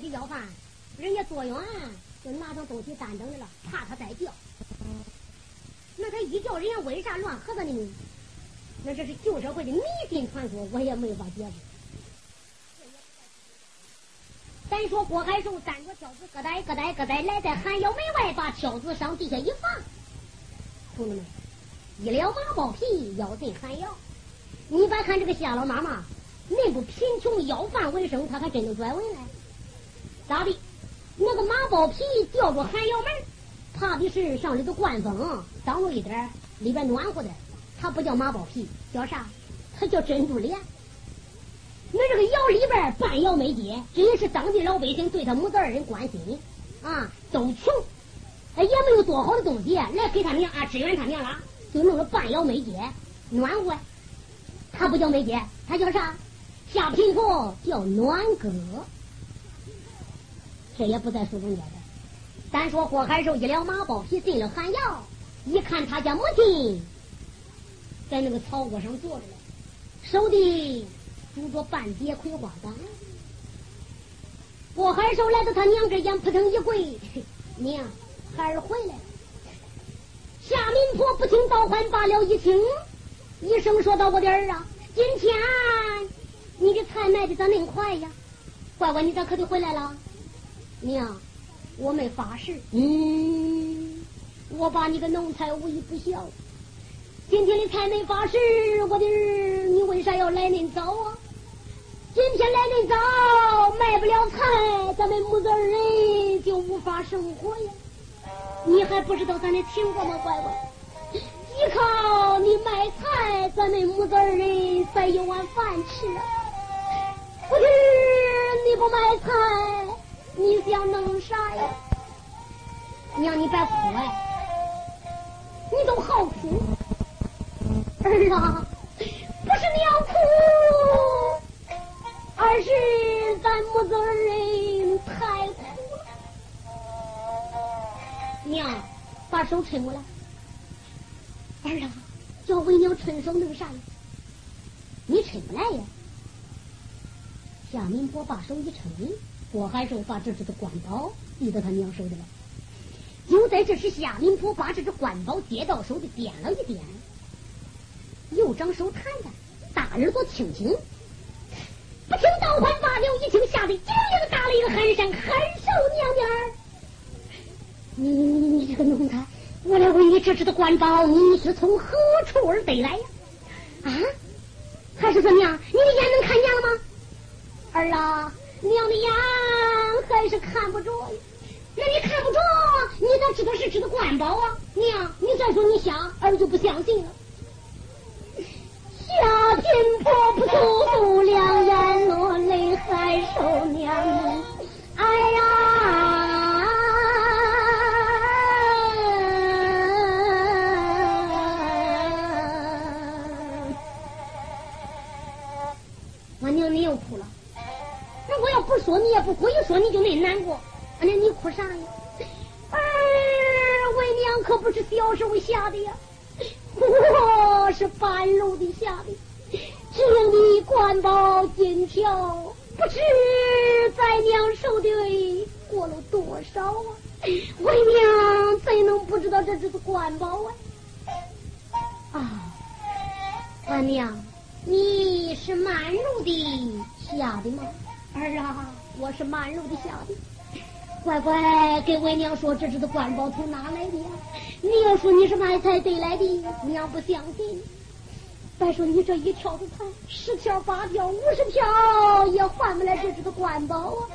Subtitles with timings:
[0.00, 0.42] 去要饭，
[0.98, 1.54] 人家坐远
[2.24, 4.32] 就拿上东西担等着了，怕他再叫。
[5.96, 7.88] 那他一叫，人家为啥乱喝的呢？
[8.82, 11.52] 那这是旧社会的迷信传说，我也没法解释。
[14.70, 19.70] 咱说郭海寿担着挑子，咯呆咯呆咯呆，来在寒窑门外，把挑子上地下一放。
[20.96, 21.24] 同志们，
[22.02, 23.94] 一了马包皮要进寒窑。
[24.68, 26.02] 你别看这个夏老妈妈，
[26.48, 29.20] 恁不贫穷要饭为生，他还真就拽文来。
[30.30, 30.56] 咋的？
[31.16, 33.06] 那个马包皮吊着寒窑门，
[33.74, 37.34] 怕的是上里头灌风，挡住一点里边暖和点。
[37.80, 39.26] 它不叫马包皮，叫啥？
[39.76, 40.56] 它叫珍珠帘。
[41.90, 46.38] 那这个窑里边半窑没接，这也是当地老百姓对他母子二人关心
[46.84, 47.74] 啊，都穷，
[48.56, 51.36] 也没有多好的东西来给他娘啊支援他娘了，
[51.74, 52.80] 就弄个半窑没接，
[53.30, 53.74] 暖和。
[54.70, 56.14] 他不叫没接，他叫啥？
[56.72, 58.48] 下贫婆叫暖哥。
[60.80, 61.64] 这也不在书中间的。
[62.50, 65.04] 单说郭海寿一了马包皮进了寒窑，
[65.44, 66.80] 一看他家母亲
[68.08, 69.34] 在那个草窝上坐着呢，
[70.02, 70.86] 手里。
[71.32, 72.74] 拄着半截葵花杆，
[74.74, 76.98] 郭海寿来到他娘跟前，扑腾一跪
[77.56, 77.84] ：“娘，
[78.36, 79.00] 孩儿回来了。”
[80.42, 82.58] 夏民婆不听倒唤，罢了一听，
[83.42, 85.32] 一声说道：“我的儿啊，今天
[86.58, 88.10] 你的菜卖的咋恁快呀？
[88.76, 89.94] 乖乖，你咋可得回来了？
[90.80, 91.16] 娘，
[91.78, 92.60] 我没发誓。
[92.72, 94.04] 嗯，
[94.50, 96.26] 我把你个奴才无一不孝。
[97.28, 98.36] 今天的菜没发誓，
[98.88, 101.16] 我的儿，你为啥要来恁早啊？
[102.14, 107.70] 今天来恁早，卖不了菜，咱们母子二人就无法生活呀。
[108.64, 110.52] 你还不知道咱的情况吗，乖乖？
[111.12, 111.20] 依
[111.74, 116.22] 靠你卖菜，咱们母子二人才有碗饭吃啊。
[117.48, 117.62] 不是
[118.68, 119.28] 你不卖菜，
[120.36, 121.62] 你想弄啥呀？
[123.16, 123.98] 娘，你别哭哎，
[125.70, 126.60] 你都好哭。
[128.02, 128.64] 儿啊，
[128.98, 130.08] 不是娘哭。
[132.36, 132.70] 而是
[133.42, 135.62] 咱母子二人太苦
[135.96, 136.04] 了，
[138.44, 138.66] 娘，
[139.30, 139.98] 把手抻过来。
[141.64, 141.90] 儿啊，
[142.46, 143.72] 叫为娘抻手弄啥呀？
[145.06, 145.82] 你抻不来呀？
[147.70, 148.74] 夏民婆把手一抻，
[149.52, 152.24] 郭海寿把这只的官宝递到他娘手里了。
[153.28, 156.80] 就在这时，夏民婆把这只官宝接到手里，点了一点，
[158.30, 159.32] 又张手探探，
[159.74, 160.68] 大耳朵听听。
[162.08, 165.22] 不听倒唤罢了，一听吓得精灵打了一个寒山，寒
[165.58, 166.52] 寿娘娘儿，
[167.94, 169.24] 你你你这个奴才，
[169.62, 171.96] 我来问你，这只的官宝你是从何
[172.26, 173.04] 处而得来呀？
[173.84, 173.90] 啊？
[174.96, 175.58] 还是怎么样？
[175.68, 176.82] 你的眼能看见了吗？
[177.72, 179.10] 儿啊，娘的眼
[180.08, 181.18] 还是看不着呀。
[181.76, 182.38] 那你看不着，
[182.98, 184.56] 你咋知道是只的官宝啊？
[184.74, 187.08] 娘，你再说你瞎，儿就不相信了。
[189.06, 189.64] 夏天
[190.02, 192.38] 婆婆祖祖两眼落
[241.10, 244.06] 乖乖，给为娘说，这只的官宝从哪来的呀？
[244.62, 246.24] 你要说你是卖菜得来的，
[246.68, 247.60] 娘不相信。
[248.60, 254.06] 再说你这一条子菜，十条八条五十条也换不来这只的官宝啊！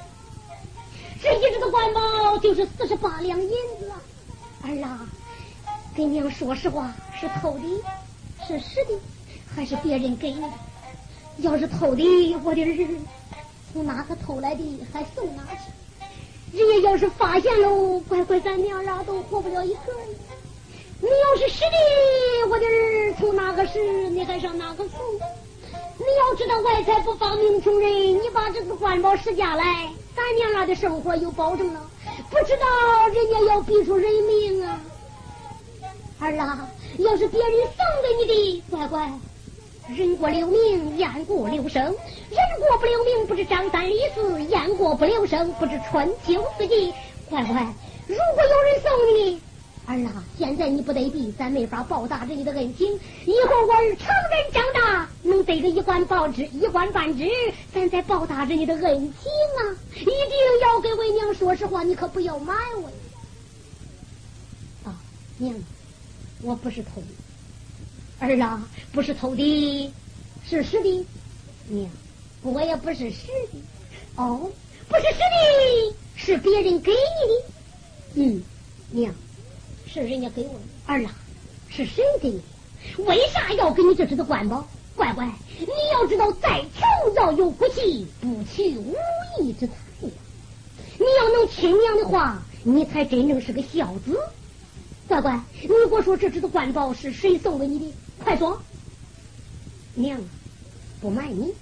[1.22, 4.00] 这一只的官宝就是四十八两银子啊！
[4.64, 5.06] 儿啊，
[5.94, 7.84] 给娘说实话，是偷的，
[8.48, 8.98] 是实的，
[9.54, 10.50] 还是别人给的？
[11.40, 12.88] 要是偷的，我的儿
[13.74, 15.75] 从哪个偷来的，还送哪去？
[16.56, 19.92] 人家要是发现喽，乖乖，咱娘俩都活不了一个。
[21.02, 25.00] 你要是实的，我的儿从哪个是，你还上哪个送？
[25.98, 31.82] 你要知道外财不发明穷人，你把这个官宝施下来，咱娘俩的生活有保证了。
[32.30, 34.80] 不知道人家要逼出人命啊！
[36.20, 36.70] 儿啊，
[37.00, 39.12] 要是别人送给你的，乖乖，
[39.88, 41.84] 人过留名，雁过留声。
[41.84, 41.94] 人
[42.60, 46.92] 过不留名，不知张三李四；雁过不留声，不知春秋四季。
[47.30, 47.72] 乖乖，
[48.08, 49.40] 如果有人送你，
[49.86, 53.00] 儿啊，现在你不得地，咱没法报答着你的恩情。
[53.26, 57.30] 以后我儿成人长大，能得个一官报职，一官半职，
[57.74, 59.62] 咱再报答着你的恩情啊！
[59.96, 60.16] 一定
[60.62, 62.90] 要给为娘说实话，你可不要埋我。
[64.90, 64.98] 啊，
[65.38, 65.54] 娘，
[66.42, 67.04] 我不是偷，
[68.20, 69.94] 儿啊，不是偷的，
[70.48, 71.06] 是实的。
[71.68, 71.90] 娘，
[72.42, 73.60] 我也不是实的。
[74.16, 74.50] 哦，
[74.88, 75.96] 不是实的。
[76.16, 78.44] 是别人给你的，嗯，
[78.92, 79.14] 娘，
[79.86, 80.60] 是人家给我的。
[80.86, 81.14] 儿啊，
[81.70, 82.42] 是谁给你？
[83.04, 84.66] 为啥要给你这只的官宝？
[84.96, 85.30] 乖乖，
[85.60, 88.96] 你要知道，再穷要有骨气，不取无
[89.42, 90.10] 义之财呀。
[90.98, 94.18] 你要能听娘的话，你才真正是个孝子。
[95.08, 97.94] 乖乖，你给我说这只的官宝是谁送给你的？
[98.24, 98.60] 快说。
[99.94, 100.20] 娘，
[101.00, 101.54] 不瞒你。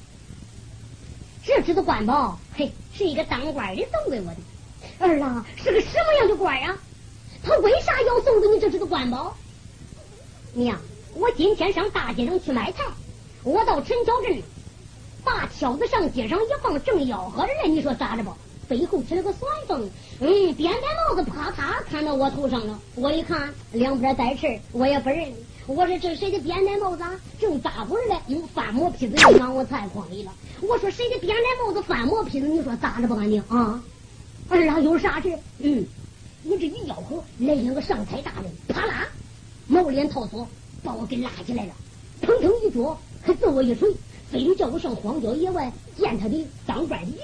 [1.43, 4.37] 这只的官宝，嘿，是一个当官的送给我的。
[4.99, 6.77] 儿啊，是个什么样的官啊？
[7.43, 9.35] 他为啥要送给你这只的官宝？
[10.53, 10.79] 娘，
[11.13, 12.83] 我今天上大街上去买菜，
[13.43, 14.41] 我到陈桥镇，
[15.23, 17.67] 把挑子上街上一放，正吆喝着呢。
[17.67, 18.37] 你说咋着吧？
[18.73, 19.87] 背后起了个旋风，
[20.19, 22.79] 嗯，扁担帽子啪嚓砍到我头上了。
[22.95, 25.31] 我一看，两边带刺我也不认。
[25.67, 27.03] 我说这谁的扁担帽子？
[27.39, 30.33] 正打滚嘞，用翻毛坯子又往我菜筐里了。
[30.61, 32.47] 我说谁的扁担帽子翻毛坯子？
[32.47, 33.83] 你说咋着吧，俺娘啊？
[34.49, 35.37] 二郎，有啥事？
[35.59, 35.85] 嗯，
[36.45, 39.07] 我这一吆喝，来两个上菜大人，啪啦，
[39.67, 40.47] 毛脸套索，
[40.81, 41.73] 把我给拉起来了，
[42.23, 43.93] 腾腾一脚，还揍我一锤，
[44.31, 47.17] 非得叫我上荒郊野外见他的当官的。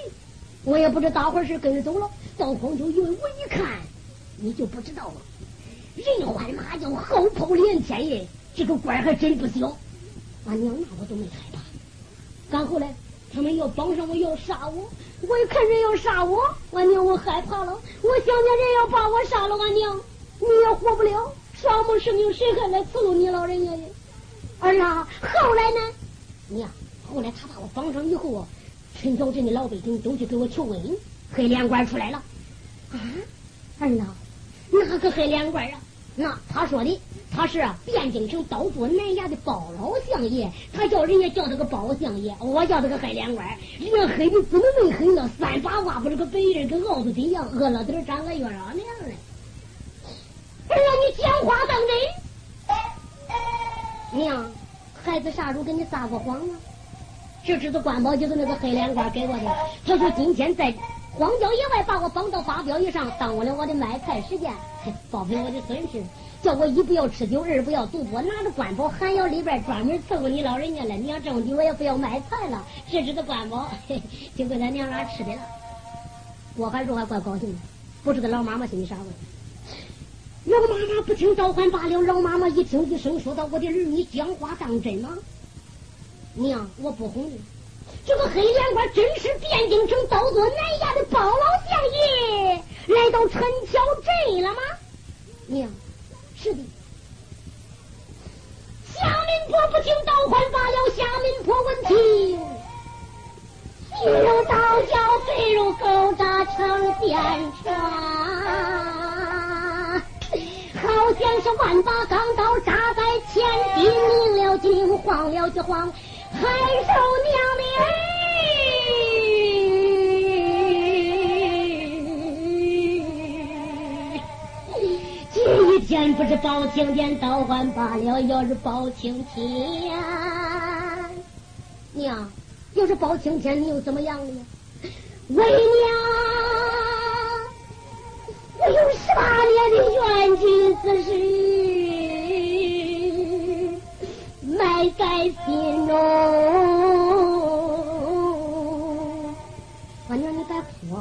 [0.64, 2.10] 我也不知咋回事，跟着走了。
[2.36, 3.80] 到荒郊野外，我一看，
[4.36, 5.14] 你就不知道了。
[5.96, 8.26] 人欢马叫，号炮连天耶！
[8.54, 9.76] 这个官还真不小。
[10.46, 11.60] 俺娘那我都没害怕。
[12.50, 12.94] 刚后来
[13.32, 14.88] 他们要绑上我，要杀我。
[15.22, 16.42] 我一看人要杀我，
[16.72, 17.72] 俺娘我害怕了。
[18.02, 20.00] 我想着人要把我杀了，俺娘
[20.40, 21.32] 你也活不了。
[21.54, 23.84] 双目生命，谁还来伺候你老人家呢？
[24.60, 25.76] 儿啊，后来呢？
[26.48, 26.70] 娘，
[27.12, 28.46] 后来他把我绑上以后啊，
[29.00, 30.96] 陈桥镇的老百姓都去给我求恩，
[31.32, 32.22] 黑脸官出来了。
[32.92, 33.00] 啊，
[33.78, 34.04] 儿呐，
[34.70, 35.80] 哪个黑脸官啊？
[36.16, 37.00] 那他说的，
[37.30, 43.48] 他是汴京城刀作南衙的包老相爷，他叫人家叫他个包相爷，我叫他个黑脸官。
[43.78, 45.30] 人黑的怎么没黑呢？
[45.38, 49.14] 三把挖不这个白人跟耗子一样，饿了点长个月亮娘嘞。
[50.68, 51.78] 儿啊，你讲话当
[54.12, 54.20] 真？
[54.22, 54.50] 娘，
[55.02, 56.60] 孩子啥时候跟你撒过谎啊？
[57.44, 59.56] 这只是官宝，就是那个黑脸官给我的。
[59.86, 60.74] 他说今天在。
[61.12, 64.54] 荒郊野外把我绑到发镖椅上，耽误了我的卖菜时间，
[65.10, 66.00] 报赔我的损失。
[66.40, 70.94] 叫我一不要吃酒，二不要赌博，拿着官宝寒窑里边专门伺候你老人家了。
[70.94, 72.64] 你要挣的，我也不要卖菜了。
[72.88, 73.68] 这只的官宝
[74.36, 75.42] 就给咱娘俩吃的了。
[76.56, 77.58] 我还说还怪高兴的，
[78.04, 79.02] 不知道老妈妈心里啥味。
[80.44, 82.00] 老妈妈不听召唤罢了。
[82.02, 85.10] 老妈妈一听一声说道：“我的儿女讲话当真吗？
[86.34, 87.40] 娘，我不哄你。”
[88.06, 91.34] 这个黑脸官真是汴京城刀做南衙的包老
[91.68, 94.60] 相爷来到陈桥镇了吗？
[95.46, 95.68] 娘，
[96.36, 96.58] 是的。
[98.94, 102.38] 夏民婆不听倒唤罢了，夏民婆闻听，
[103.98, 107.18] 心如刀绞，肺如狗扎成电
[107.62, 107.74] 船，
[110.80, 113.02] 好像是万把钢刀扎在
[113.32, 113.42] 前
[113.74, 115.92] 地，明了惊，慌了就慌。
[116.32, 116.92] 还受
[117.26, 117.62] 娘的
[125.32, 129.90] 今天不是包青天倒换罢了，要是包青天，
[131.92, 132.30] 娘，
[132.74, 134.32] 要是包青天，你又怎么样了？
[135.28, 135.48] 为娘，
[138.58, 141.39] 我有十八年的冤屈之事。
[144.80, 145.94] 埋在心中。
[150.08, 150.96] 我娘，你别哭，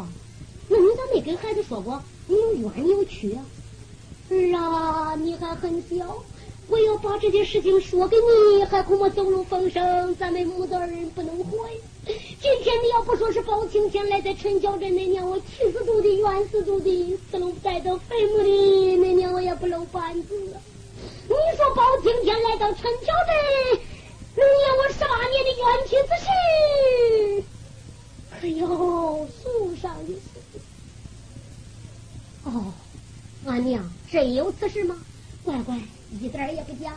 [0.67, 2.03] 那你咋没跟孩子说过？
[2.27, 3.45] 你有冤你有屈啊？
[4.29, 6.17] 儿啊，你还很小，
[6.67, 11.75] 我要把这件事情说给你，还恐怕走漏风声，咱们母子二人不能活呀。
[12.05, 20.35] 今天你要不说是包青天来在陈桥镇，那年我气死都的，冤死都的，死了带到坟墓里，那年我也不露半字。
[21.29, 23.31] 你说包青天来到陈桥镇，
[24.35, 27.43] 能念我十八年的冤屈之事，
[28.41, 30.19] 可有诉上的事？
[32.45, 32.73] 哦，
[33.45, 34.97] 俺娘真有此事吗？
[35.43, 35.79] 乖乖，
[36.19, 36.93] 一点也不假。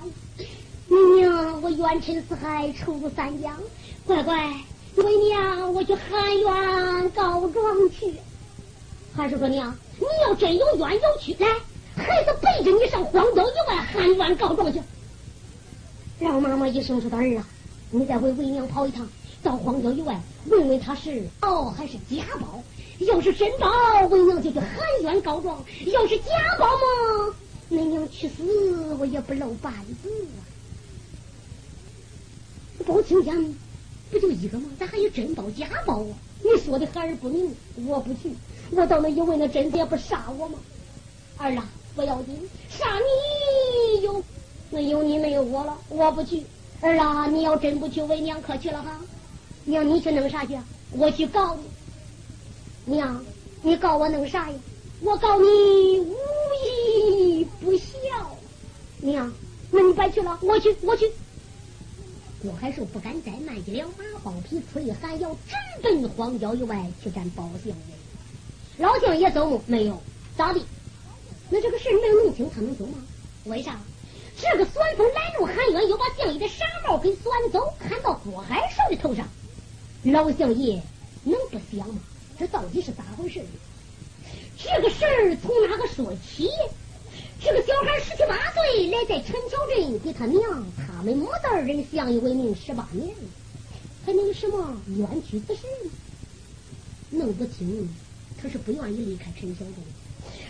[0.89, 3.55] 娘，娘，我冤沉四海，出入三江。
[4.07, 4.55] 乖乖，
[4.97, 8.15] 为娘，我去喊冤告状去。
[9.15, 11.47] 还是说娘，你要真有冤有屈，来，
[11.95, 12.35] 孩子
[12.71, 14.81] 你上荒郊野外喊冤告状去。
[16.21, 17.47] 让妈妈一声说：“儿啊，
[17.91, 19.09] 你再回为娘跑一趟，
[19.43, 22.63] 到荒郊野外问问他是宝还是假宝。
[23.01, 23.69] 要是真宝，
[24.11, 24.69] 为娘就去喊
[25.03, 26.25] 冤告状；要是假
[26.59, 27.35] 宝嘛，
[27.71, 30.39] 恁娘去死我也不露半字啊。
[32.87, 33.55] 包青天
[34.11, 34.69] 不就一个吗？
[34.79, 36.15] 咋还有真宝假宝啊？
[36.45, 37.53] 你说的孩儿不明，
[37.87, 38.37] 我不去。
[38.71, 40.59] 我到那一问，那真子也不杀我吗？
[41.39, 44.23] 儿啊，不要紧，杀你有。”
[44.71, 46.43] 没有你没有我了，我不去。
[46.81, 48.99] 儿啊，你要真不去，为娘可去了哈。
[49.67, 50.59] 娘，你去弄啥去？
[50.93, 51.63] 我去告你。
[52.87, 53.23] 娘，
[53.61, 54.59] 你告我弄啥呀？
[55.03, 56.17] 我告你无
[56.65, 57.87] 义不孝。
[59.03, 59.31] 娘，
[59.71, 61.13] 那你别去了，我去，我去。
[62.41, 67.75] 郭海寿不敢再慢，一两马包皮，催寒窑，直奔荒郊野外去战包相爷。
[68.79, 70.01] 老相爷走没有？
[70.35, 70.61] 咋的？
[71.53, 72.97] 那这个事能弄清，他能走吗？
[73.45, 73.79] 为啥？
[74.41, 79.29] 这个酸风拦路喊冤，又把相爷的纱帽给钻走，砍到郭海寿的头上。
[80.03, 80.83] 老相爷
[81.25, 82.01] 能不想吗？
[82.39, 83.43] 这到底是咋回事？
[84.57, 86.49] 这个事儿从哪个说起？
[87.39, 93.15] 这个小孩十七八岁来在陈桥镇，给他娘他们母子二人相依为命十八年，
[94.07, 95.91] 还能有什么冤屈之事呢？
[97.11, 97.87] 弄不清，
[98.41, 99.75] 他是不愿意离开陈桥镇。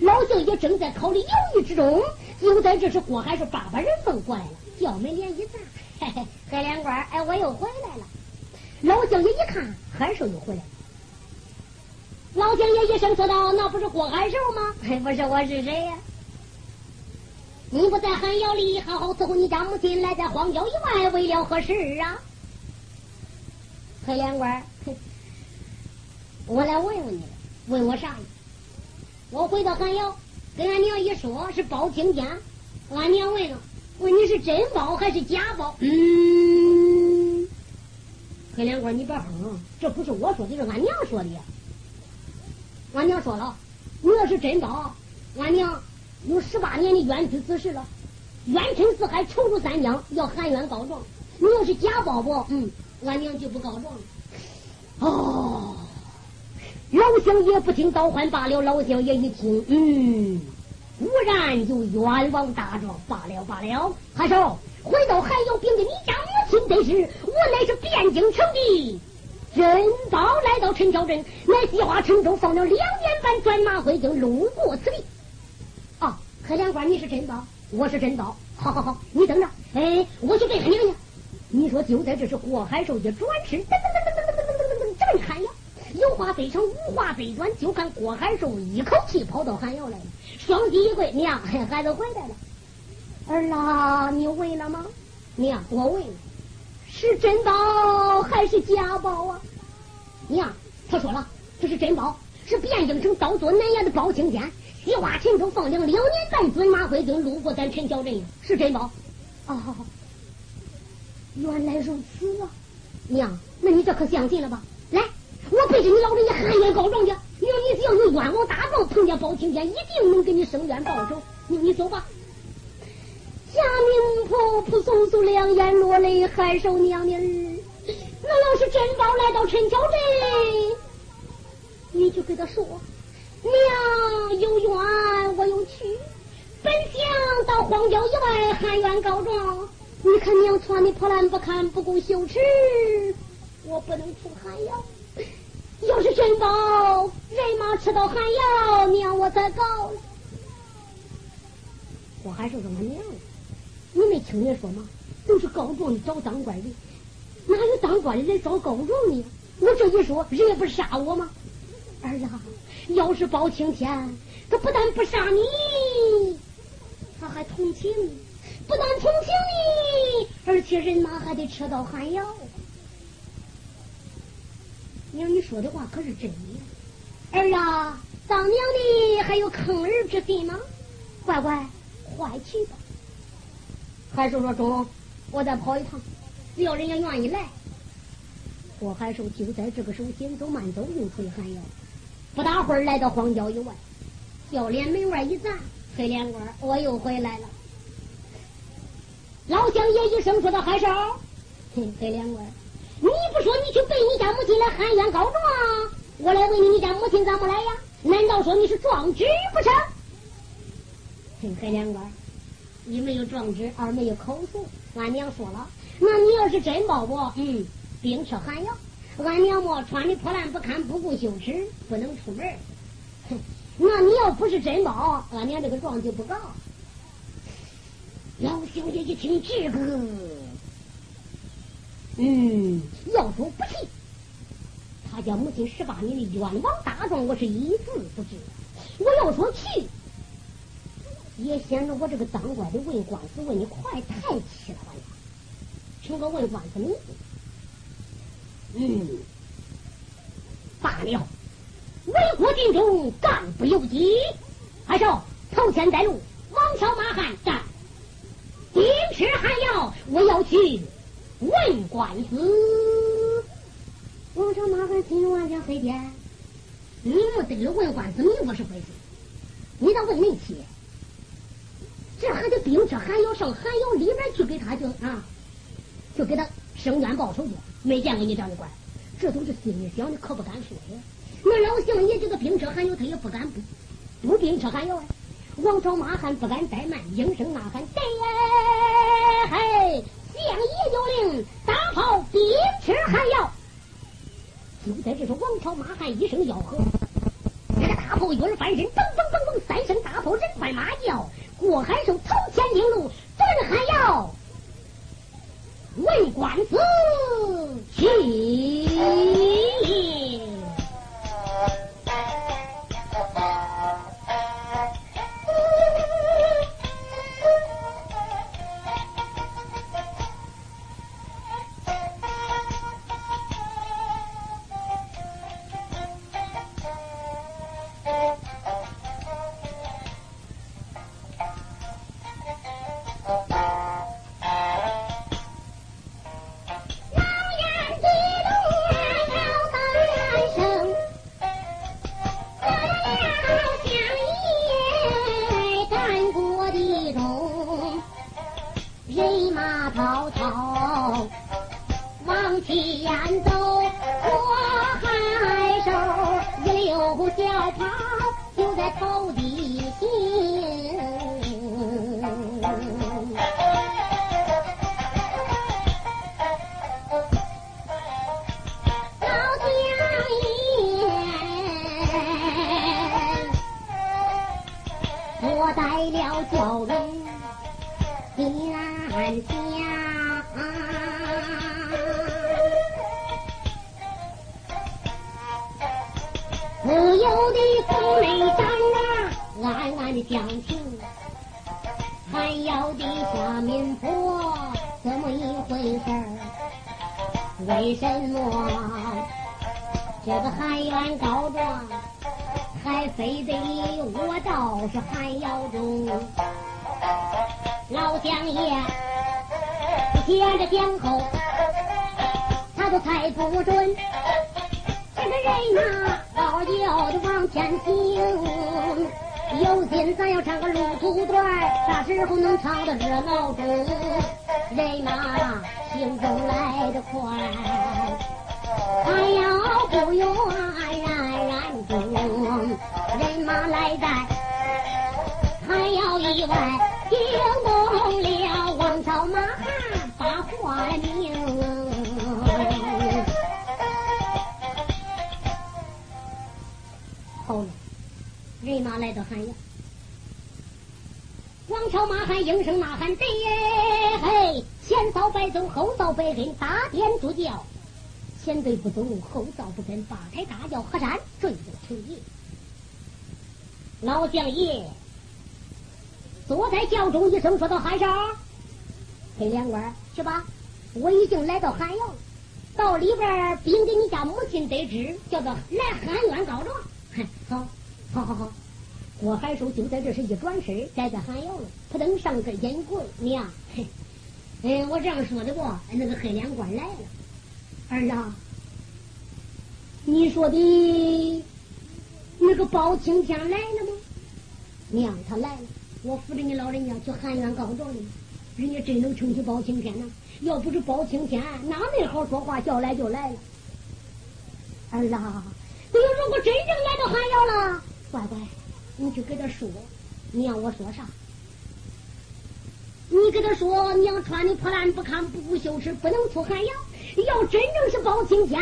[0.02, 2.02] 老相爷正在考虑犹豫之中，
[2.40, 5.58] 就在这时，郭海寿爸爸人问过来了，叫门帘一砸，
[6.00, 8.04] 嘿嘿，海连官，哎，我又回来了。
[8.80, 10.66] 老相爷一看，海寿又回来了。
[12.34, 14.74] 老相爷一声说道：“那不是郭海寿吗？
[14.82, 15.94] 还不是我是谁呀？
[17.70, 22.18] 你不在寒窑里好好伺候你家母亲，来在荒郊以外为了何事啊？”
[24.04, 24.62] 海连官，
[26.46, 27.22] 我来问问你，
[27.68, 28.16] 问我啥呀？
[29.32, 30.14] 我回到寒窑，
[30.58, 32.38] 跟俺娘一说，是包青天。
[32.94, 33.56] 俺娘问了，
[33.98, 35.74] 问你是真包还是假包？
[35.78, 37.48] 嗯，
[38.54, 41.30] 黑脸官，你别哼，这不是我说的，是俺娘说的。
[42.92, 43.56] 俺娘说了，
[44.02, 44.94] 你要是真包，
[45.38, 45.82] 俺娘
[46.26, 47.82] 有十八年的冤屈之事了，
[48.44, 51.00] 冤沉四海，仇入三江，要喊冤告状。
[51.38, 52.44] 你要是假包不？
[52.50, 52.70] 嗯，
[53.06, 54.00] 俺娘就不告状了。
[54.98, 55.76] 哦。
[56.92, 58.60] 老相爷不听倒换罢了。
[58.60, 60.40] 老相爷一听，嗯，
[61.00, 63.94] 忽然就冤枉大状罢了罢了。
[64.14, 69.00] 韩寿回到还有病的你家母亲得是，我乃是汴京城的。
[69.54, 74.96] 真刀来到陈桥镇，乃计划陈州放了两年半转马回京，路过此地。
[75.98, 78.36] 啊，黑脸官，你是真刀，我是真刀。
[78.56, 80.94] 好好好，你等着，哎，我去给他娘娘。
[81.48, 83.91] 你说就在这时，霍海寿也转身，噔噔。
[86.22, 90.04] 话非成，无话非转，就看郭海寿一口气跑到寒窑来了，
[90.38, 92.34] 双膝一跪，娘，孩子回来了。
[93.26, 94.86] 儿啊，你问了吗？
[95.34, 96.12] 娘，我问了，
[96.88, 99.40] 是真宝还是假宝啊？
[100.28, 100.52] 娘，
[100.88, 101.26] 他说了，
[101.60, 104.48] 这是真宝，是汴京城刀作南衙的包青天，
[104.84, 108.88] 西华陈州放粮两年半，准马回京，路过咱陈桥镇，是真宝。
[109.48, 109.60] 哦，
[111.34, 112.48] 原来如此啊！
[113.08, 114.62] 娘，那你这可相信了吧？
[115.52, 121.20] 我背着你老人家喊冤告状去，你说你只要有冤枉大状，碰见包青天一定能给你伸冤报仇。
[121.46, 122.06] 你你走吧。
[123.52, 127.24] 贾明婆婆簌簌两眼落泪，海寿娘娘儿，
[128.22, 130.78] 那要是真宝来到陈桥镇，
[131.92, 132.66] 你就给他说，
[133.42, 135.84] 娘有冤我有屈，
[136.62, 139.68] 本想到荒郊野外喊冤告状，
[140.02, 142.38] 你看娘穿的破烂不堪，不够羞耻，
[143.66, 144.82] 我不能出寒窑。
[145.88, 149.90] 要是真宝，人马吃到寒窑，娘我再告。
[152.22, 153.02] 我还是说俺娘，
[153.92, 154.88] 你没听人说吗？
[155.26, 156.68] 都是告状的找当官的，
[157.46, 159.24] 哪有当官的来找告状的？
[159.60, 161.28] 我这一说，人家不是杀我吗？
[162.02, 162.26] 儿子，
[162.94, 164.16] 要是包青天，
[164.48, 166.38] 他不但不杀你，
[167.20, 168.08] 他还同情你，
[168.68, 172.24] 不但同情你，而且人马还得吃到寒窑。
[175.12, 177.38] 娘，你说的话可是真的。
[177.38, 180.58] 儿啊，当娘的还有坑儿之心吗？
[181.24, 181.66] 乖乖，
[182.16, 182.76] 快去吧。
[184.14, 184.86] 海寿说：“中，
[185.30, 186.00] 我再跑一趟，
[186.56, 187.46] 只要人家愿意来。”
[188.78, 191.60] 郭海寿就在这个时候，紧走慢走，又回寒窑。
[192.34, 193.72] 不大会儿，来到荒郊以外，
[194.50, 195.58] 笑脸门外一站，
[195.96, 197.48] 黑脸官，我又回来了。
[199.48, 201.20] 老乡爷一声说道：“海少，
[201.74, 202.46] 嘿，黑脸官，
[203.32, 205.34] 不说你去背你家母亲来喊冤告状，
[206.18, 207.72] 我来问你，你家母亲怎么来呀？
[208.02, 209.24] 难道说你是壮志
[209.54, 209.72] 不成？”
[211.40, 212.12] 嘿，黑脸官，
[212.86, 214.66] 一没有壮志，二没有口素。
[214.94, 215.66] 俺娘说了，
[215.98, 217.66] 那你要是真报不，嗯，
[218.02, 218.72] 兵吃寒药。
[219.24, 222.46] 俺娘么穿的破烂不堪，不顾羞耻，不能出门。
[223.30, 223.38] 哼，
[223.78, 226.36] 那你要不是真报，俺娘这个状就不告。
[228.38, 229.78] 老小姐一听这个，
[232.18, 232.82] 嗯，
[233.14, 233.88] 要说不信，
[235.10, 238.30] 他家母亲十八年的冤枉大状，我是一字不知。
[238.98, 239.86] 我要说去，
[241.38, 244.92] 也显得我这个当官的问官司问的快太气了吧？
[246.02, 246.94] 成个问官司名。
[248.74, 249.18] 嗯，
[250.82, 251.26] 罢了，
[252.06, 254.14] 为国尽忠，干不由己。
[254.86, 257.62] 还少头前带路，王朝马汉战，
[258.74, 258.82] 丁
[259.14, 260.80] 吃还要我要去
[261.42, 263.44] 问官司。
[264.34, 266.00] 王朝马汉心中暗想：黑爹，
[267.02, 268.86] 你没得了问官司，你不是回事？
[269.78, 270.56] 你咋问恁去？
[272.20, 275.24] 这还得兵车还要上寒窑里边去给他就啊，
[276.16, 276.46] 就给他
[276.76, 277.50] 伸冤报仇去。
[277.82, 278.70] 没见过你这样的官，
[279.20, 281.02] 这都是心里想的，可不敢说呀。
[281.44, 283.60] 那老乡爷这个兵车还有，他也不敢不
[284.28, 285.04] 不兵车还有啊。
[285.56, 290.04] 王朝马汉不敢怠慢，应声呐喊：“对呀，嘿，
[290.46, 290.96] 相爷有
[291.32, 292.40] 令，大炮兵
[292.84, 293.50] 车还要。”
[294.84, 296.76] 就在这时，王朝马汉一声吆喝，
[297.80, 304.30] 这个大炮一儿翻身，嘣嘣嘣嘣，三声大炮，人快马叫，过海兽头前领路，准还要。
[305.96, 306.78] 为官司
[307.94, 308.06] 起
[376.02, 376.96] 为了叫人
[378.34, 378.42] 点
[379.46, 379.54] 家。
[386.82, 386.88] 自
[387.18, 388.66] 由的姑娘张
[388.98, 388.98] 啊，
[389.62, 390.98] 暗暗的讲情，
[392.32, 394.52] 还有的下民婆，
[395.04, 396.06] 怎么一回事？
[397.64, 398.36] 为什么
[400.26, 401.86] 这个海员告状？
[402.84, 403.52] 还非得
[404.12, 406.06] 我倒是还要中，
[407.90, 408.74] 老将爷，
[410.26, 411.22] 接着讲后，
[412.76, 413.96] 他都猜不准。
[415.14, 417.94] 这个人呐，老要的往前行，
[419.62, 421.44] 有心咱要唱个入土段，
[421.86, 423.64] 啥时候能唱到热闹中？
[424.74, 427.20] 人呐，心中来得快，
[429.04, 430.26] 还要不愿。
[431.92, 434.06] 人马来在，
[435.68, 436.78] 还有一万，
[437.10, 437.18] 惊
[437.66, 437.68] 动
[438.22, 441.34] 了王朝马汉把话明。
[447.46, 447.66] 好了，
[448.62, 449.54] 人马来到汉阳，
[451.68, 453.26] 王朝马汉应声呐喊：“贼
[454.22, 457.62] 嘿！”前扫白走，后扫白黑，打天助教。
[458.44, 462.16] 前队不走，后道不跟，八抬大轿河山追着城爷。
[464.00, 464.84] 老将爷
[466.48, 468.06] 坐在轿中，一声说道：“韩少，
[469.38, 470.44] 黑脸官，去吧！
[470.94, 472.14] 我已经来到寒窑了，
[472.76, 476.76] 到里边禀给你家母亲得知，叫做来寒冤告状。
[477.14, 477.68] 哼好，
[478.12, 478.52] 好好好。
[479.20, 483.86] 郭海寿就在这时一转身，待在寒窑了，扑腾上个烟棍娘，嘿，
[484.62, 485.62] 嗯，我这样说的不？
[485.92, 486.94] 那个黑脸官来了，
[487.92, 488.34] 儿啊。”
[490.04, 491.44] 你说的
[492.38, 493.92] 那个包青天来了吗？
[494.88, 495.60] 娘，他来了。
[496.02, 498.00] 我扶着你老人家去喊冤告状了。
[498.56, 500.04] 人家真能称起包青天呢。
[500.40, 502.60] 要不是包青天，哪能好说话？
[502.60, 503.36] 叫来就来了。
[504.90, 505.44] 儿啊，
[505.92, 508.36] 你如果真正来到寒窑了，乖乖，
[508.96, 509.68] 你去给他说，
[510.32, 511.06] 你让我说啥？
[513.08, 516.72] 你跟他说，娘穿的破烂不堪，不顾羞耻，不能出寒窑。
[517.16, 518.60] 要真正是包青天，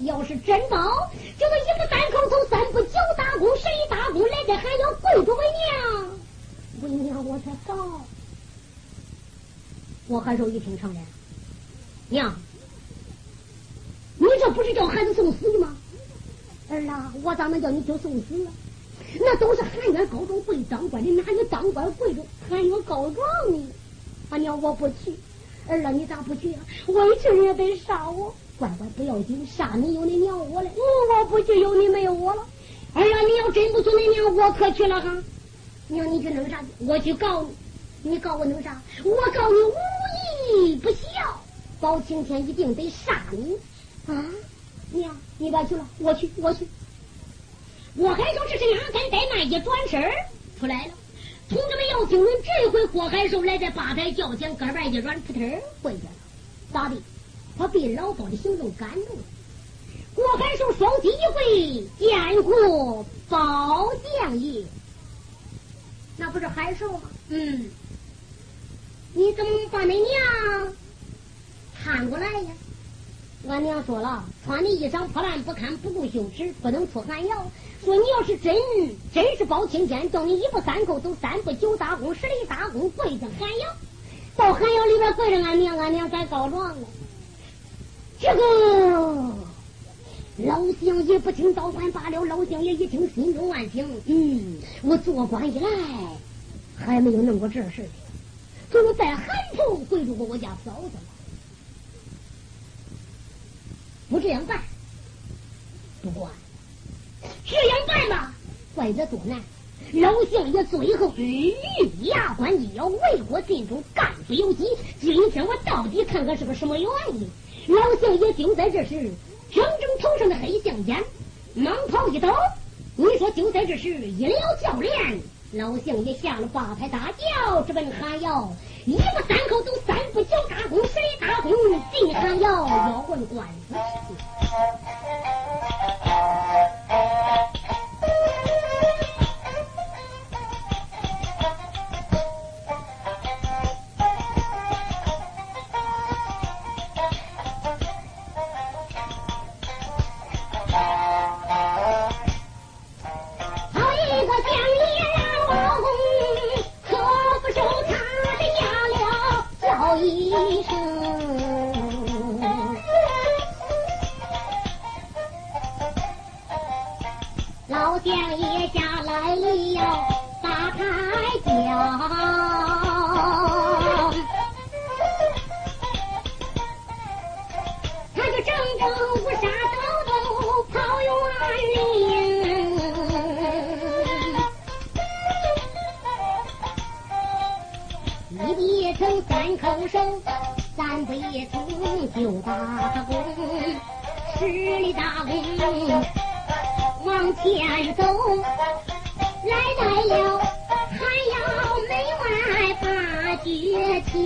[0.00, 6.10] 要是真包，就是一个三口头、三步九打工、十里打工来这还要跪着为娘，
[6.82, 8.02] 为娘我才告。
[10.06, 11.02] 我还是一听承认，
[12.10, 12.34] 娘，
[14.18, 15.74] 你这不是叫孩子送死吗？
[16.68, 18.52] 儿啊，我咋能叫你去送死啊？
[19.18, 23.16] 那都是寒院高中会当官的，哪有当官跪着寒院告状
[23.50, 23.66] 呢？
[24.28, 25.14] 啊娘，我不去。
[25.68, 26.60] 儿啊，你咋不去啊？
[26.86, 28.34] 为臣也得杀我。
[28.58, 30.70] 乖乖，不要紧，杀你有你娘我嘞。
[30.76, 32.46] 我我不去，有你没有我了。
[32.94, 35.12] 儿啊，你要真不去，你娘我可去了哈。
[35.88, 36.68] 娘，你去弄啥去？
[36.86, 37.48] 我去告你。
[38.02, 38.80] 你告我弄啥？
[39.02, 41.42] 我告你无义不孝，
[41.80, 43.56] 包青天一定得杀你
[44.06, 44.24] 啊！
[44.92, 46.68] 娘，你别去了，我去，我去。
[47.96, 50.02] 我还说这是哪敢怠慢，一转身
[50.60, 50.92] 出来了。
[51.48, 55.40] 同志们要听闻，这回郭海寿来在吧台轿前，胳膊一软，扑腾
[55.82, 56.16] 跪下了。
[56.72, 56.96] 咋的？
[57.56, 59.22] 他被老包的行动感动了。
[60.14, 64.64] 郭海寿双膝一跪，见过包将爷。
[66.16, 67.02] 那不是海寿吗？
[67.28, 67.70] 嗯。
[69.12, 70.74] 你怎么把恁娘
[71.72, 72.50] 喊过来呀？
[73.48, 77.50] 俺娘说了，穿的衣裳破烂不堪，不顾羞耻，不能出寒窑。
[77.84, 78.56] 说你要是真
[79.12, 83.68] 真是包青天，叫你一步三叩走三步九打工十里打工跪在寒窑，
[84.36, 86.86] 到寒窑里边跪着俺娘，俺娘再告状了。
[88.18, 89.34] 这个
[90.38, 95.68] 老相爷不听倒官罢了，老相爷一听心中暗想：嗯，我做官以来
[96.76, 97.90] 还没有弄过这事情。
[98.72, 99.26] 就在寒
[99.56, 100.98] 头跪住过我家嫂子
[104.08, 104.60] 不这样办，
[106.02, 106.30] 不管
[107.44, 108.34] 这样办吧，
[108.74, 109.40] 怪得多难。
[109.92, 111.52] 老相爷最后玉
[112.02, 114.64] 牙关要为我心中干不由己。
[115.00, 117.28] 今天我到底看看是个什么原因。
[117.68, 119.12] 老相爷就在这时，
[119.50, 121.02] 整整头上的黑相间，
[121.56, 122.32] 蟒袍一抖。
[122.96, 125.20] 你说就在这时，一撩教练。
[125.52, 128.52] 老相爷下了八抬大轿，直奔寒窑。
[128.86, 131.50] 一步三口走三步脚打工，十里打工
[131.90, 133.74] 进寒窑，要问官府。
[189.34, 190.22] 喊口声，
[190.76, 191.66] 三不一从
[192.14, 192.54] 就打
[193.08, 193.12] 工，
[194.38, 195.34] 十里打工
[197.04, 198.04] 往前走，
[199.44, 200.94] 来来了还
[201.32, 201.34] 要
[201.88, 202.22] 门外
[202.80, 202.86] 把
[203.42, 204.16] 绝情，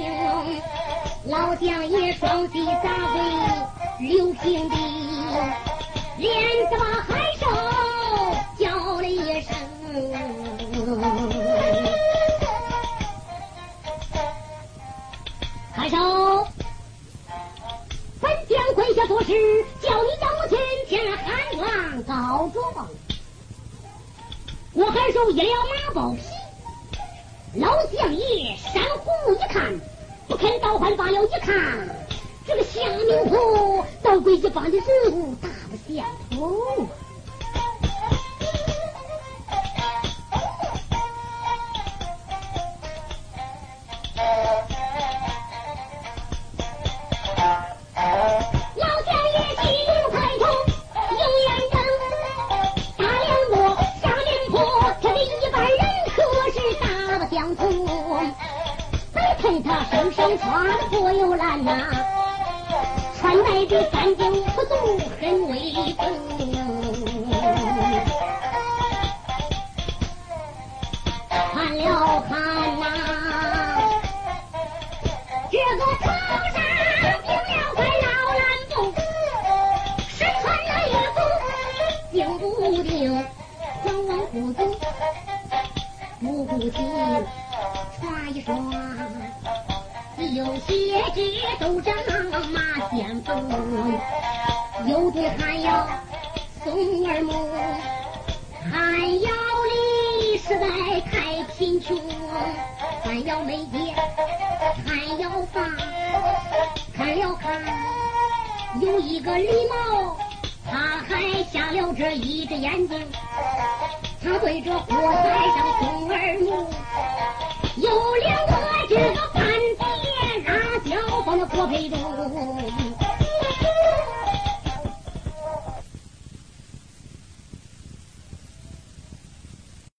[1.24, 4.76] 老将爷双膝砸跪，刘平地，
[6.18, 6.30] 连
[6.70, 7.67] 着把海手。
[19.08, 19.32] 说是
[19.80, 22.86] 叫你姚千前来汉王告状，
[24.74, 25.54] 我还受一了
[25.86, 26.20] 马宝批，
[27.58, 29.80] 老相爷山虎一看，
[30.28, 31.24] 不肯倒换罢了。
[31.24, 31.88] 一看
[32.46, 36.04] 这个夏明坡倒归一房的是大不见。
[84.30, 84.60] 不足，
[86.20, 88.72] 不顾及传一双，
[90.34, 91.18] 有些只
[91.58, 91.94] 都长
[92.50, 94.00] 马先锋，
[94.86, 95.86] 有的还要
[96.64, 96.72] 送
[97.06, 97.32] 儿母，
[98.70, 98.76] 还
[99.20, 99.28] 要
[99.70, 100.66] 离实在
[101.10, 101.98] 太贫穷，
[103.02, 103.94] 还要没爹，
[104.86, 105.62] 还要爸，
[106.94, 107.62] 看了看
[108.80, 110.16] 有一个狸猫。
[110.70, 113.08] 他还瞎了这一只眼睛，
[114.22, 116.70] 他对着火台上红耳目，
[117.76, 118.52] 有两个
[118.88, 119.42] 这个半
[119.78, 119.82] 截
[120.46, 120.52] 辣
[120.84, 121.98] 椒放在锅配中。